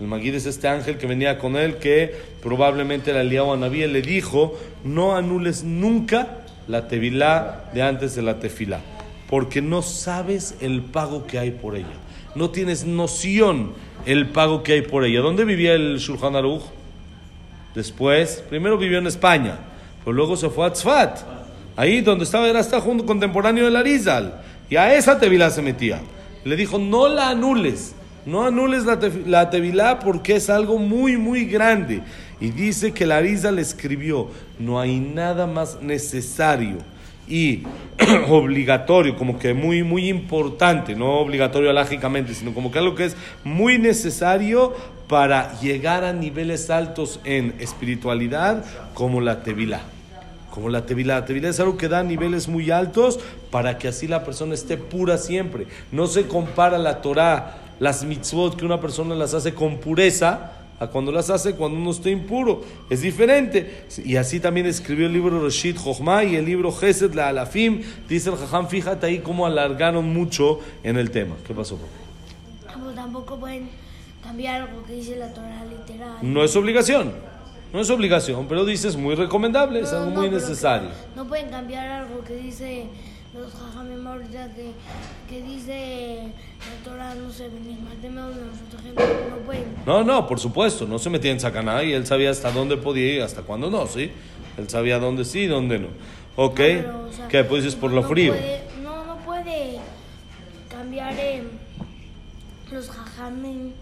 el 0.00 0.06
Magid, 0.06 0.34
es 0.34 0.46
este 0.46 0.66
ángel 0.66 0.96
que 0.96 1.06
venía 1.06 1.38
con 1.38 1.56
él, 1.56 1.76
que 1.76 2.14
probablemente 2.42 3.10
era 3.10 3.20
Eliyahu 3.20 3.52
Anabí, 3.52 3.86
le 3.86 4.00
dijo, 4.00 4.58
no 4.82 5.14
anules 5.14 5.62
nunca 5.62 6.38
la 6.68 6.88
tevilá 6.88 7.70
de 7.74 7.82
antes 7.82 8.14
de 8.14 8.22
la 8.22 8.38
tefilá, 8.38 8.80
porque 9.28 9.60
no 9.60 9.82
sabes 9.82 10.56
el 10.60 10.80
pago 10.80 11.26
que 11.26 11.38
hay 11.38 11.50
por 11.50 11.76
ella. 11.76 11.86
No 12.34 12.48
tienes 12.48 12.84
noción 12.84 13.72
el 14.06 14.28
pago 14.28 14.62
que 14.62 14.72
hay 14.72 14.82
por 14.82 15.04
ella. 15.04 15.20
¿Dónde 15.20 15.44
vivía 15.44 15.74
el 15.74 15.98
Shulchan 15.98 16.34
Aruch? 16.34 16.62
Después, 17.74 18.42
primero 18.48 18.78
vivió 18.78 18.98
en 18.98 19.06
España, 19.06 19.58
pero 20.02 20.14
luego 20.14 20.36
se 20.36 20.48
fue 20.48 20.66
a 20.66 20.72
Tzfat, 20.72 21.20
ahí 21.76 22.00
donde 22.00 22.24
estaba, 22.24 22.48
era 22.48 22.60
hasta 22.60 22.80
junto 22.80 23.04
contemporáneo 23.04 23.70
de 23.70 23.78
Arizal. 23.78 24.40
Y 24.70 24.76
a 24.76 24.94
esa 24.94 25.18
tevilá 25.18 25.50
se 25.50 25.60
metía. 25.60 26.00
Le 26.44 26.56
dijo, 26.56 26.78
no 26.78 27.08
la 27.08 27.28
anules, 27.28 27.94
no 28.26 28.44
anules 28.44 28.84
la, 28.84 28.98
la 29.26 29.50
tevilá 29.50 29.98
porque 29.98 30.36
es 30.36 30.50
algo 30.50 30.78
muy, 30.78 31.16
muy 31.16 31.44
grande. 31.44 32.02
Y 32.40 32.50
dice 32.50 32.92
que 32.92 33.06
la 33.06 33.18
Arisa 33.18 33.50
le 33.52 33.62
escribió, 33.62 34.28
no 34.58 34.80
hay 34.80 34.98
nada 34.98 35.46
más 35.46 35.80
necesario 35.82 36.78
y 37.30 37.62
obligatorio, 38.28 39.16
como 39.16 39.38
que 39.38 39.54
muy, 39.54 39.82
muy 39.82 40.08
importante, 40.08 40.96
no 40.96 41.20
obligatorio 41.20 41.72
lógicamente, 41.72 42.34
sino 42.34 42.52
como 42.52 42.70
que 42.70 42.80
algo 42.80 42.94
que 42.94 43.06
es 43.06 43.16
muy 43.44 43.78
necesario 43.78 44.74
para 45.08 45.58
llegar 45.60 46.04
a 46.04 46.12
niveles 46.12 46.70
altos 46.70 47.20
en 47.24 47.54
espiritualidad, 47.60 48.64
como 48.94 49.20
la 49.20 49.42
tevilá 49.42 49.80
como 50.50 50.68
la 50.68 50.84
tevilá. 50.84 51.20
La 51.20 51.24
tevilá 51.24 51.48
es 51.48 51.60
algo 51.60 51.76
que 51.76 51.86
da 51.86 52.02
niveles 52.02 52.48
muy 52.48 52.72
altos 52.72 53.20
para 53.52 53.78
que 53.78 53.86
así 53.86 54.08
la 54.08 54.24
persona 54.24 54.54
esté 54.54 54.76
pura 54.76 55.16
siempre. 55.16 55.68
No 55.92 56.08
se 56.08 56.26
compara 56.26 56.76
la 56.76 57.00
Torah, 57.02 57.58
las 57.80 58.04
mitzvot 58.04 58.56
que 58.56 58.64
una 58.64 58.80
persona 58.80 59.16
las 59.16 59.34
hace 59.34 59.52
con 59.52 59.78
pureza 59.78 60.52
a 60.78 60.86
cuando 60.86 61.12
las 61.12 61.28
hace 61.28 61.54
cuando 61.56 61.78
uno 61.78 61.90
está 61.90 62.08
impuro. 62.08 62.62
Es 62.88 63.02
diferente. 63.02 63.84
Y 64.04 64.16
así 64.16 64.38
también 64.38 64.66
escribió 64.66 65.06
el 65.06 65.12
libro 65.12 65.42
Rashid 65.42 65.76
Jochma 65.76 66.24
y 66.24 66.36
el 66.36 66.44
libro 66.44 66.72
Gesed 66.72 67.12
la 67.14 67.28
Alafim. 67.28 67.82
Dice 68.08 68.30
el 68.30 68.36
Jajam, 68.36 68.68
fíjate 68.68 69.06
ahí 69.06 69.18
cómo 69.18 69.44
alargaron 69.44 70.06
mucho 70.12 70.60
en 70.82 70.96
el 70.96 71.10
tema. 71.10 71.34
¿Qué 71.46 71.52
pasó? 71.52 71.78
tampoco 72.94 73.40
pueden 73.40 73.68
cambiar 74.22 74.62
algo 74.62 74.84
que 74.84 74.92
dice 74.92 75.16
la 75.16 75.32
Torah 75.32 75.64
literal. 75.64 76.18
No 76.22 76.44
es 76.44 76.54
obligación. 76.54 77.12
No 77.72 77.80
es 77.80 77.88
obligación, 77.88 78.46
pero 78.48 78.64
dice 78.64 78.88
es 78.88 78.96
muy 78.96 79.14
recomendable, 79.14 79.80
es 79.80 79.92
No, 79.92 79.98
algo 79.98 80.10
no, 80.10 80.20
muy 80.20 80.30
necesario. 80.30 80.88
No 81.14 81.26
pueden 81.26 81.50
cambiar 81.50 81.88
algo 81.88 82.22
que 82.24 82.34
dice 82.34 82.86
los 83.34 83.52
jajamim 83.54 84.06
ahorita 84.06 84.48
que, 84.54 84.72
que 85.28 85.42
dice 85.42 86.32
la 86.58 86.90
Torah, 86.90 87.14
no 87.14 87.30
sé, 87.30 87.48
no 87.48 89.36
pueden. 89.46 89.64
No, 89.86 90.02
no, 90.04 90.26
por 90.26 90.40
supuesto, 90.40 90.86
no 90.86 90.98
se 90.98 91.10
metía 91.10 91.30
en 91.30 91.38
sacaná 91.40 91.82
y 91.84 91.92
él 91.92 92.06
sabía 92.06 92.30
hasta 92.30 92.50
dónde 92.50 92.76
podía 92.76 93.14
ir 93.14 93.22
hasta 93.22 93.42
cuándo 93.42 93.70
no, 93.70 93.86
¿sí? 93.86 94.10
Él 94.58 94.68
sabía 94.68 94.98
dónde 94.98 95.24
sí 95.24 95.40
y 95.40 95.46
dónde 95.46 95.78
no. 95.78 95.88
¿Ok? 96.36 96.56
Pero, 96.56 97.06
o 97.08 97.12
sea, 97.12 97.28
¿Qué? 97.28 97.44
Pues 97.44 97.64
es 97.64 97.74
por 97.76 97.92
lo 97.92 98.02
no 98.02 98.08
frío. 98.08 98.32
puede- 98.32 98.62
no, 98.82 99.04
no 99.04 99.16
puede 99.18 99.78
cambiar 100.68 101.14
eh, 101.18 101.44
los 102.72 102.88
jajamim 102.90 103.72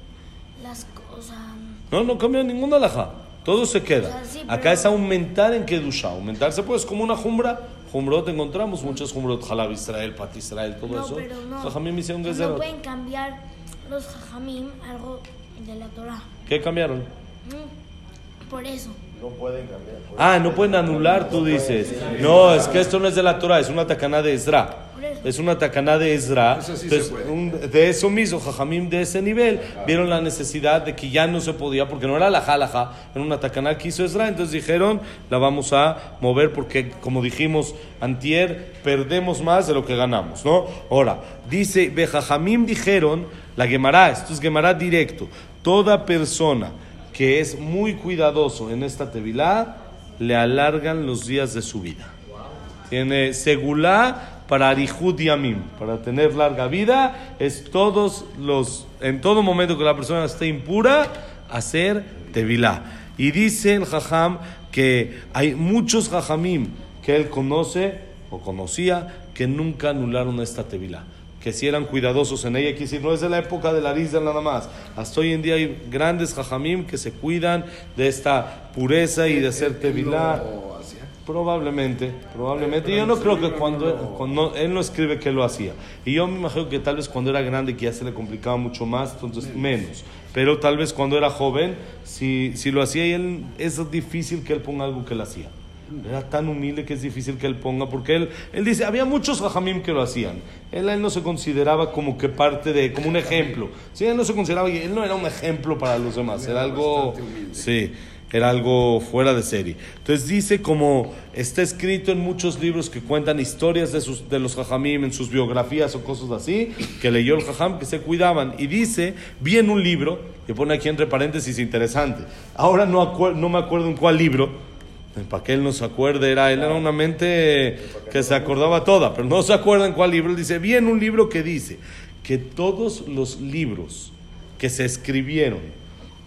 las 0.63 0.87
cosas. 1.11 1.37
No, 1.91 2.05
no 2.05 2.19
cambia 2.19 2.43
ninguna 2.43 2.77
alhaja. 2.77 3.13
Todo 3.45 3.65
se 3.65 3.83
queda. 3.83 4.09
O 4.09 4.13
sea, 4.13 4.25
sí, 4.25 4.41
Acá 4.43 4.59
pero- 4.65 4.75
es 4.75 4.85
aumentar 4.85 5.55
en 5.55 5.65
Kedusha. 5.65 6.11
Aumentarse 6.11 6.63
pues 6.63 6.85
como 6.85 7.03
una 7.03 7.17
jumbra. 7.17 7.61
Jumbrot 7.93 8.29
encontramos 8.29 8.83
muchas 8.83 9.13
jumbrot. 9.13 9.43
Jalab 9.47 9.71
Israel, 9.73 10.15
Pat 10.15 10.37
Israel, 10.37 10.77
todo 10.81 10.97
No, 10.97 11.05
eso. 11.05 11.15
pero 11.17 11.37
no. 11.49 11.59
Jajamim 11.63 11.99
hicieron 11.99 12.23
no 12.23 12.57
pueden 12.57 12.81
cambiar 12.81 13.41
los 13.91 14.07
jajamim 14.07 14.69
algo 14.89 15.21
de 15.67 15.75
la 15.75 15.87
Torah. 15.89 16.23
¿Qué 16.49 16.61
cambiaron? 16.61 16.99
Mm, 16.99 18.49
Por 18.51 18.65
eso. 18.67 18.91
Ah, 20.17 20.39
no 20.39 20.55
pueden 20.55 20.75
anular, 20.75 21.29
tú 21.29 21.45
dices. 21.45 21.95
No, 22.21 22.55
es 22.55 22.69
que 22.69 22.81
esto 22.81 22.99
no 22.99 23.09
es 23.09 23.15
de 23.15 23.23
la 23.23 23.39
Torah, 23.39 23.59
es 23.61 23.69
una 23.69 23.87
tacaná 23.87 24.23
de 24.23 24.35
Ezra. 24.35 24.88
Es 25.25 25.39
una 25.39 25.59
tacaná 25.59 25.99
de 25.99 26.15
Ezra. 26.15 26.59
Eso 26.61 26.77
sí 26.77 26.85
Entonces, 26.85 27.09
se 27.09 27.13
puede. 27.13 27.31
un- 27.31 27.51
de 27.71 27.89
eso 27.91 28.09
mismo, 28.09 28.39
Jajamim 28.39 28.89
de 28.89 29.03
ese 29.03 29.21
nivel, 29.21 29.61
vieron 29.87 30.09
la 30.09 30.21
necesidad 30.21 30.83
de 30.83 30.95
que 30.95 31.11
ya 31.11 31.27
no 31.27 31.41
se 31.41 31.53
podía, 31.55 31.89
porque 31.89 32.07
no 32.07 32.17
era 32.17 32.31
la 32.31 32.41
jalaja, 32.41 32.93
era 33.15 33.25
una 33.25 33.41
tacaná 33.41 33.77
que 33.77 33.89
hizo 33.89 34.05
Ezra. 34.05 34.29
Entonces 34.29 34.53
dijeron, 34.53 35.01
la 35.29 35.39
vamos 35.39 35.73
a 35.73 36.17
mover 36.21 36.53
porque, 36.53 36.91
como 37.01 37.21
dijimos 37.23 37.75
antier, 38.01 38.75
perdemos 38.85 39.43
más 39.43 39.67
de 39.67 39.75
lo 39.75 39.85
que 39.85 39.97
ganamos, 39.97 40.45
¿no? 40.45 40.67
Ahora, 40.91 41.19
dice, 41.51 41.91
de 41.91 42.07
Jajamim 42.07 42.65
dijeron, 42.65 43.27
la 43.57 43.67
Gemara, 43.67 44.11
esto 44.11 44.33
es 44.33 44.41
Gemara 44.41 44.73
directo, 44.75 45.29
toda 45.63 46.07
persona 46.07 46.71
que 47.13 47.41
es 47.41 47.59
muy 47.59 47.95
cuidadoso 47.95 48.71
en 48.71 48.85
esta 48.85 49.11
tevilá, 49.11 49.79
le 50.21 50.37
alargan 50.37 51.07
los 51.07 51.27
días 51.27 51.53
de 51.55 51.63
su 51.63 51.81
vida. 51.81 52.09
Tiene 52.89 53.35
segulá 53.35 54.38
para 54.49 54.71
arihud 54.71 55.19
yamim, 55.19 55.63
para 55.79 56.03
tener 56.03 56.35
larga 56.35 56.67
vida, 56.69 57.35
es 57.39 57.65
todos 57.71 58.25
los, 58.39 58.87
en 59.01 59.21
todo 59.21 59.43
momento 59.43 59.77
que 59.77 59.85
la 59.85 59.95
persona 59.95 60.25
esté 60.25 60.47
impura, 60.47 61.07
hacer 61.51 62.05
tevilá. 62.33 62.83
Y 63.19 63.31
dice 63.31 63.75
el 63.75 63.85
jajam 63.85 64.39
que 64.73 65.21
hay 65.35 65.55
muchos 65.55 66.09
jajamim 66.09 66.69
que 67.03 67.15
él 67.17 67.29
conoce 67.29 67.99
o 68.31 68.41
conocía 68.41 69.15
que 69.35 69.47
nunca 69.47 69.91
anularon 69.91 70.41
esta 70.41 70.65
tevilá. 70.65 71.05
Que 71.43 71.53
si 71.53 71.69
eran 71.69 71.85
cuidadosos 71.85 72.45
en 72.45 72.57
ella, 72.57 72.77
que 72.77 72.87
si 72.87 72.99
no 72.99 73.13
es 73.13 73.21
de 73.21 73.29
la 73.29 73.39
época 73.39 73.73
de 73.73 73.81
la 73.81 73.93
risa 73.93 74.19
nada 74.21 74.41
más. 74.41 74.69
Hasta 74.97 75.21
hoy 75.21 75.33
en 75.33 75.43
día 75.43 75.55
hay 75.55 75.81
grandes 75.91 76.35
jajamim 76.35 76.85
que 76.85 76.99
se 76.99 77.13
cuidan 77.13 77.65
de 77.97 78.09
esta 78.09 78.71
pureza 78.75 79.29
y 79.29 79.41
de 79.41 79.49
hacer 79.49 79.79
tevilá. 79.79 80.43
Probablemente, 81.29 82.11
probablemente. 82.35 82.97
Yo 82.97 83.05
no 83.05 83.19
creo 83.19 83.39
que 83.39 83.51
cuando, 83.51 84.15
cuando 84.17 84.55
él 84.57 84.73
no 84.73 84.81
escribe 84.81 85.19
que 85.19 85.31
lo 85.31 85.45
hacía. 85.45 85.75
Y 86.07 86.15
yo 86.15 86.27
me 86.27 86.39
imagino 86.39 86.71
que 86.71 86.79
tal 86.79 86.97
vez 86.97 87.07
cuando 87.07 87.29
era 87.29 87.43
grande 87.43 87.77
que 87.77 87.85
ya 87.85 87.93
se 87.93 88.03
le 88.03 88.15
complicaba 88.15 88.57
mucho 88.57 88.87
más, 88.87 89.13
entonces 89.13 89.55
menos. 89.55 90.05
Pero 90.33 90.59
tal 90.59 90.79
vez 90.79 90.95
cuando 90.95 91.19
era 91.19 91.29
joven, 91.29 91.77
si, 92.03 92.53
si 92.57 92.71
lo 92.71 92.81
hacía 92.81 93.07
y 93.07 93.13
él, 93.13 93.45
es 93.59 93.91
difícil 93.91 94.43
que 94.43 94.55
él 94.55 94.63
ponga 94.63 94.87
algo 94.87 95.05
que 95.05 95.13
él 95.13 95.21
hacía. 95.21 95.51
Era 96.09 96.23
tan 96.31 96.49
humilde 96.49 96.87
que 96.87 96.95
es 96.95 97.03
difícil 97.03 97.37
que 97.37 97.47
él 97.47 97.57
ponga, 97.57 97.91
porque 97.91 98.17
él, 98.17 98.31
él 98.55 98.65
dice, 98.65 98.87
había 98.87 99.05
muchos 99.05 99.41
rajamim 99.41 99.83
que 99.83 99.93
lo 99.93 100.01
hacían. 100.01 100.41
Él, 100.73 100.89
él 100.89 101.03
no 101.03 101.11
se 101.11 101.23
consideraba 101.23 101.93
como 101.93 102.17
que 102.17 102.31
parte 102.31 102.73
de, 102.73 102.95
como 102.95 103.07
un 103.07 103.17
ejemplo. 103.17 103.69
Sí, 103.93 104.07
él 104.07 104.17
no 104.17 104.25
se 104.25 104.33
consideraba, 104.33 104.71
él 104.71 104.95
no 104.95 105.05
era 105.05 105.15
un 105.15 105.27
ejemplo 105.27 105.77
para 105.77 105.99
los 105.99 106.17
demás, 106.17 106.47
era 106.47 106.63
algo, 106.63 107.13
sí, 107.53 107.93
era 108.33 108.51
algo 108.51 109.01
fuera 109.01 109.33
de 109.33 109.43
serie. 109.43 109.77
Entonces 109.99 110.29
dice 110.29 110.61
como 110.61 111.15
está 111.33 111.63
escrito 111.63 112.13
en 112.13 112.21
muchos 112.21 112.61
libros 112.61 112.91
que 112.91 113.01
cuentan 113.01 113.41
historias 113.41 113.93
de, 113.93 114.01
sus, 114.01 114.29
de 114.29 114.39
los 114.39 114.55
jajamim 114.55 115.05
en 115.05 115.13
sus 115.13 115.31
biografías 115.31 115.95
o 115.95 116.05
cosas 116.05 116.31
así, 116.31 116.73
que 117.01 117.11
leyó 117.11 117.37
el 117.37 117.43
jajam, 117.43 117.79
que 117.79 117.87
se 117.87 118.01
cuidaban. 118.01 118.55
Y 118.59 118.67
dice, 118.67 119.15
vi 119.41 119.59
en 119.59 119.71
un 119.71 119.83
libro, 119.83 120.21
que 120.47 120.55
pone 120.55 120.75
aquí 120.75 120.89
entre 120.89 121.07
paréntesis 121.07 121.59
interesante, 121.59 122.25
ahora 122.55 122.87
no, 122.87 123.35
no 123.35 123.49
me 123.49 123.59
acuerdo 123.59 123.89
en 123.89 123.97
cuál 123.97 124.19
libro, 124.19 124.51
para 125.29 125.43
que 125.43 125.53
él 125.53 125.65
no 125.65 125.73
se 125.73 125.85
acuerde, 125.85 126.31
era, 126.31 126.53
él 126.53 126.61
era 126.61 126.75
una 126.75 126.93
mente 126.93 127.79
que 128.13 128.23
se 128.23 128.35
acordaba 128.35 128.85
toda, 128.85 129.15
pero 129.15 129.27
no 129.27 129.43
se 129.43 129.53
acuerda 129.53 129.87
en 129.87 129.93
cuál 129.93 130.11
libro. 130.11 130.35
Dice, 130.35 130.59
vi 130.59 130.75
en 130.75 130.87
un 130.87 131.01
libro 131.01 131.29
que 131.29 131.43
dice 131.43 131.79
que 132.23 132.39
todos 132.39 133.09
los 133.09 133.41
libros 133.41 134.13
que 134.59 134.71
se 134.71 134.85
escribieron 134.85 135.61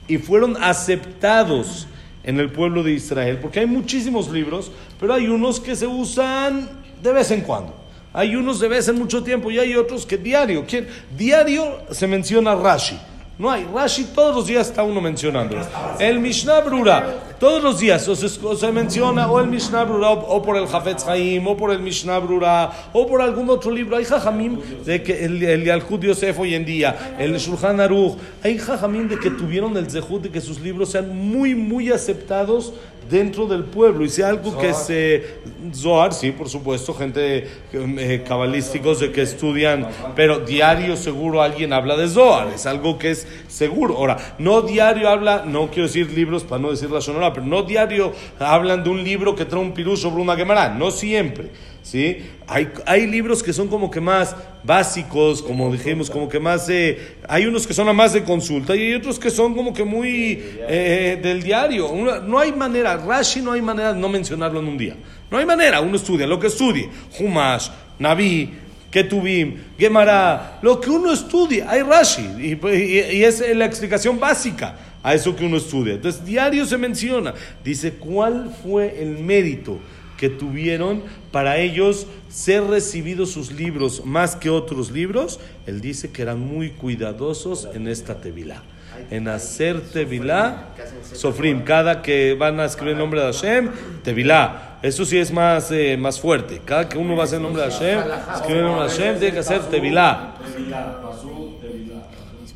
y 0.07 0.17
fueron 0.17 0.57
aceptados 0.61 1.87
en 2.23 2.39
el 2.39 2.51
pueblo 2.51 2.83
de 2.83 2.91
Israel, 2.91 3.39
porque 3.41 3.61
hay 3.61 3.65
muchísimos 3.65 4.29
libros, 4.29 4.71
pero 4.99 5.13
hay 5.13 5.27
unos 5.27 5.59
que 5.59 5.75
se 5.75 5.87
usan 5.87 6.69
de 7.01 7.11
vez 7.11 7.31
en 7.31 7.41
cuando. 7.41 7.75
Hay 8.13 8.35
unos 8.35 8.59
de 8.59 8.67
vez 8.67 8.87
en 8.89 8.97
mucho 8.97 9.23
tiempo 9.23 9.49
y 9.49 9.57
hay 9.57 9.75
otros 9.75 10.05
que 10.05 10.17
diario. 10.17 10.65
¿quién? 10.67 10.87
Diario 11.17 11.79
se 11.91 12.07
menciona 12.07 12.55
Rashi. 12.55 12.99
No 13.37 13.49
hay, 13.49 13.65
Rashi 13.73 14.03
todos 14.13 14.35
los 14.35 14.47
días 14.47 14.67
está 14.67 14.83
uno 14.83 15.01
mencionándolo. 15.01 15.65
El 15.97 16.19
Mishnah 16.19 16.59
Brura, 16.59 17.23
todos 17.41 17.63
los 17.63 17.79
días 17.79 18.07
o 18.07 18.15
se, 18.15 18.27
o 18.45 18.55
se 18.55 18.71
menciona 18.71 19.27
o 19.27 19.39
el 19.39 19.47
Mishnah 19.47 19.83
Brura 19.83 20.11
o, 20.11 20.43
por 20.43 20.57
el 20.57 20.67
Jafetz 20.67 21.07
Haim 21.07 21.47
o 21.47 21.57
por 21.57 21.71
el 21.71 21.79
Mishnah 21.79 22.19
Brura 22.19 22.71
o 22.93 23.07
por 23.07 23.19
algún 23.19 23.49
otro 23.49 23.71
libro. 23.71 23.97
Hay 23.97 24.05
jajamim 24.05 24.59
de 24.85 25.01
que 25.01 25.25
el, 25.25 25.41
el 25.41 25.63
Yalkut 25.63 26.03
Yosef 26.03 26.37
hoy 26.37 26.53
en 26.53 26.63
día, 26.65 27.15
el 27.17 27.35
Shulchan 27.39 27.79
Aruch, 27.79 28.15
hay 28.43 28.59
jajamim 28.59 29.09
de 29.09 29.17
que 29.17 29.31
tuvieron 29.31 29.75
el 29.75 29.89
zehut 29.89 30.21
de 30.21 30.29
que 30.29 30.39
sus 30.39 30.59
libros 30.59 30.91
sean 30.91 31.17
muy, 31.17 31.55
muy 31.55 31.91
aceptados 31.91 32.73
dentro 33.09 33.45
del 33.45 33.63
pueblo 33.65 34.05
y 34.05 34.09
sea 34.09 34.29
algo 34.29 34.57
que 34.57 34.73
se 34.73 35.41
Zohar, 35.73 36.13
sí, 36.13 36.31
por 36.31 36.49
supuesto, 36.49 36.93
gente 36.93 37.47
eh, 37.73 38.23
cabalísticos 38.27 38.99
de 38.99 39.11
que 39.11 39.21
estudian, 39.21 39.87
pero 40.15 40.39
diario 40.39 40.95
seguro 40.95 41.41
alguien 41.41 41.73
habla 41.73 41.97
de 41.97 42.07
Zohar, 42.07 42.49
es 42.53 42.65
algo 42.65 42.97
que 42.97 43.11
es 43.11 43.27
seguro. 43.47 43.97
Ahora, 43.97 44.35
no 44.39 44.61
diario 44.61 45.09
habla, 45.09 45.43
no 45.45 45.69
quiero 45.69 45.87
decir 45.87 46.11
libros 46.11 46.43
para 46.43 46.61
no 46.61 46.71
decir 46.71 46.89
la 46.89 47.01
sonora, 47.01 47.30
pero 47.33 47.45
no 47.45 47.63
diario 47.63 48.13
hablan 48.39 48.83
de 48.83 48.89
un 48.89 49.03
libro 49.03 49.35
que 49.35 49.45
trae 49.45 49.61
un 49.61 49.73
pirú 49.73 49.95
sobre 49.97 50.21
una 50.21 50.35
gemara, 50.35 50.69
no 50.69 50.91
siempre. 50.91 51.49
¿Sí? 51.83 52.17
Hay, 52.47 52.69
hay 52.85 53.07
libros 53.07 53.41
que 53.41 53.53
son 53.53 53.67
como 53.67 53.89
que 53.89 53.99
más 53.99 54.35
básicos, 54.63 55.41
como 55.41 55.71
dijimos, 55.71 56.11
como 56.11 56.29
que 56.29 56.39
más 56.39 56.67
de... 56.67 57.15
Hay 57.27 57.47
unos 57.47 57.65
que 57.65 57.73
son 57.73 57.89
a 57.89 57.93
más 57.93 58.13
de 58.13 58.23
consulta 58.23 58.75
y 58.75 58.81
hay 58.83 58.93
otros 58.93 59.17
que 59.17 59.31
son 59.31 59.55
como 59.55 59.73
que 59.73 59.83
muy 59.83 60.39
eh, 60.67 61.19
del 61.21 61.41
diario. 61.41 61.89
Una- 61.89 62.19
no 62.19 62.37
hay 62.37 62.51
manera, 62.51 62.97
Rashi 62.97 63.41
no 63.41 63.51
hay 63.51 63.61
manera 63.63 63.93
de 63.93 63.99
no 63.99 64.09
mencionarlo 64.09 64.59
en 64.59 64.67
un 64.67 64.77
día. 64.77 64.95
No 65.31 65.39
hay 65.39 65.45
manera, 65.45 65.81
uno 65.81 65.95
estudia 65.95 66.27
lo 66.27 66.39
que 66.39 66.47
estudie. 66.47 66.87
Humash, 67.19 67.69
Naví, 67.97 68.53
Ketubim, 68.91 69.55
Gemara, 69.79 70.59
lo 70.61 70.79
que 70.79 70.89
uno 70.89 71.11
estudia, 71.11 71.67
hay 71.69 71.81
Rashi 71.81 72.57
y 72.61 73.23
es 73.23 73.43
la 73.55 73.65
explicación 73.65 74.19
básica 74.19 74.75
a 75.03 75.13
eso 75.13 75.35
que 75.35 75.45
uno 75.45 75.57
estudia. 75.57 75.95
Entonces, 75.95 76.23
diario 76.25 76.65
se 76.65 76.77
menciona. 76.77 77.33
Dice, 77.63 77.93
¿cuál 77.93 78.55
fue 78.63 79.01
el 79.01 79.19
mérito 79.19 79.79
que 80.17 80.29
tuvieron 80.29 81.03
para 81.31 81.57
ellos 81.57 82.07
ser 82.29 82.63
recibidos 82.65 83.31
sus 83.31 83.51
libros 83.51 84.05
más 84.05 84.35
que 84.35 84.49
otros 84.49 84.91
libros? 84.91 85.39
Él 85.65 85.81
dice 85.81 86.11
que 86.11 86.21
eran 86.21 86.39
muy 86.39 86.71
cuidadosos 86.71 87.67
en 87.73 87.87
esta 87.87 88.21
tevilá. 88.21 88.61
En 89.09 89.27
hacer 89.27 89.81
tevilá, 89.81 90.69
sofrim, 91.13 91.63
cada 91.63 92.01
que 92.01 92.35
van 92.35 92.59
a 92.59 92.65
escribir 92.65 92.93
el 92.93 92.99
nombre 92.99 93.21
de 93.21 93.25
Hashem, 93.27 93.71
tevilá. 94.03 94.77
Eso 94.81 95.05
sí 95.05 95.17
es 95.17 95.31
más, 95.31 95.71
eh, 95.71 95.95
más 95.97 96.19
fuerte. 96.19 96.61
Cada 96.63 96.89
que 96.89 96.97
uno 96.97 97.15
va 97.15 97.23
a 97.23 97.25
hacer 97.25 97.37
el 97.37 97.43
nombre 97.43 97.63
de 97.63 97.71
Hashem, 97.71 97.99
escribe 98.35 98.59
el 98.59 98.65
nombre 98.65 98.83
de 98.83 98.89
Hashem, 98.89 99.19
tiene 99.19 99.33
que 99.33 99.39
hacer 99.39 99.61
tevilá. 99.69 100.35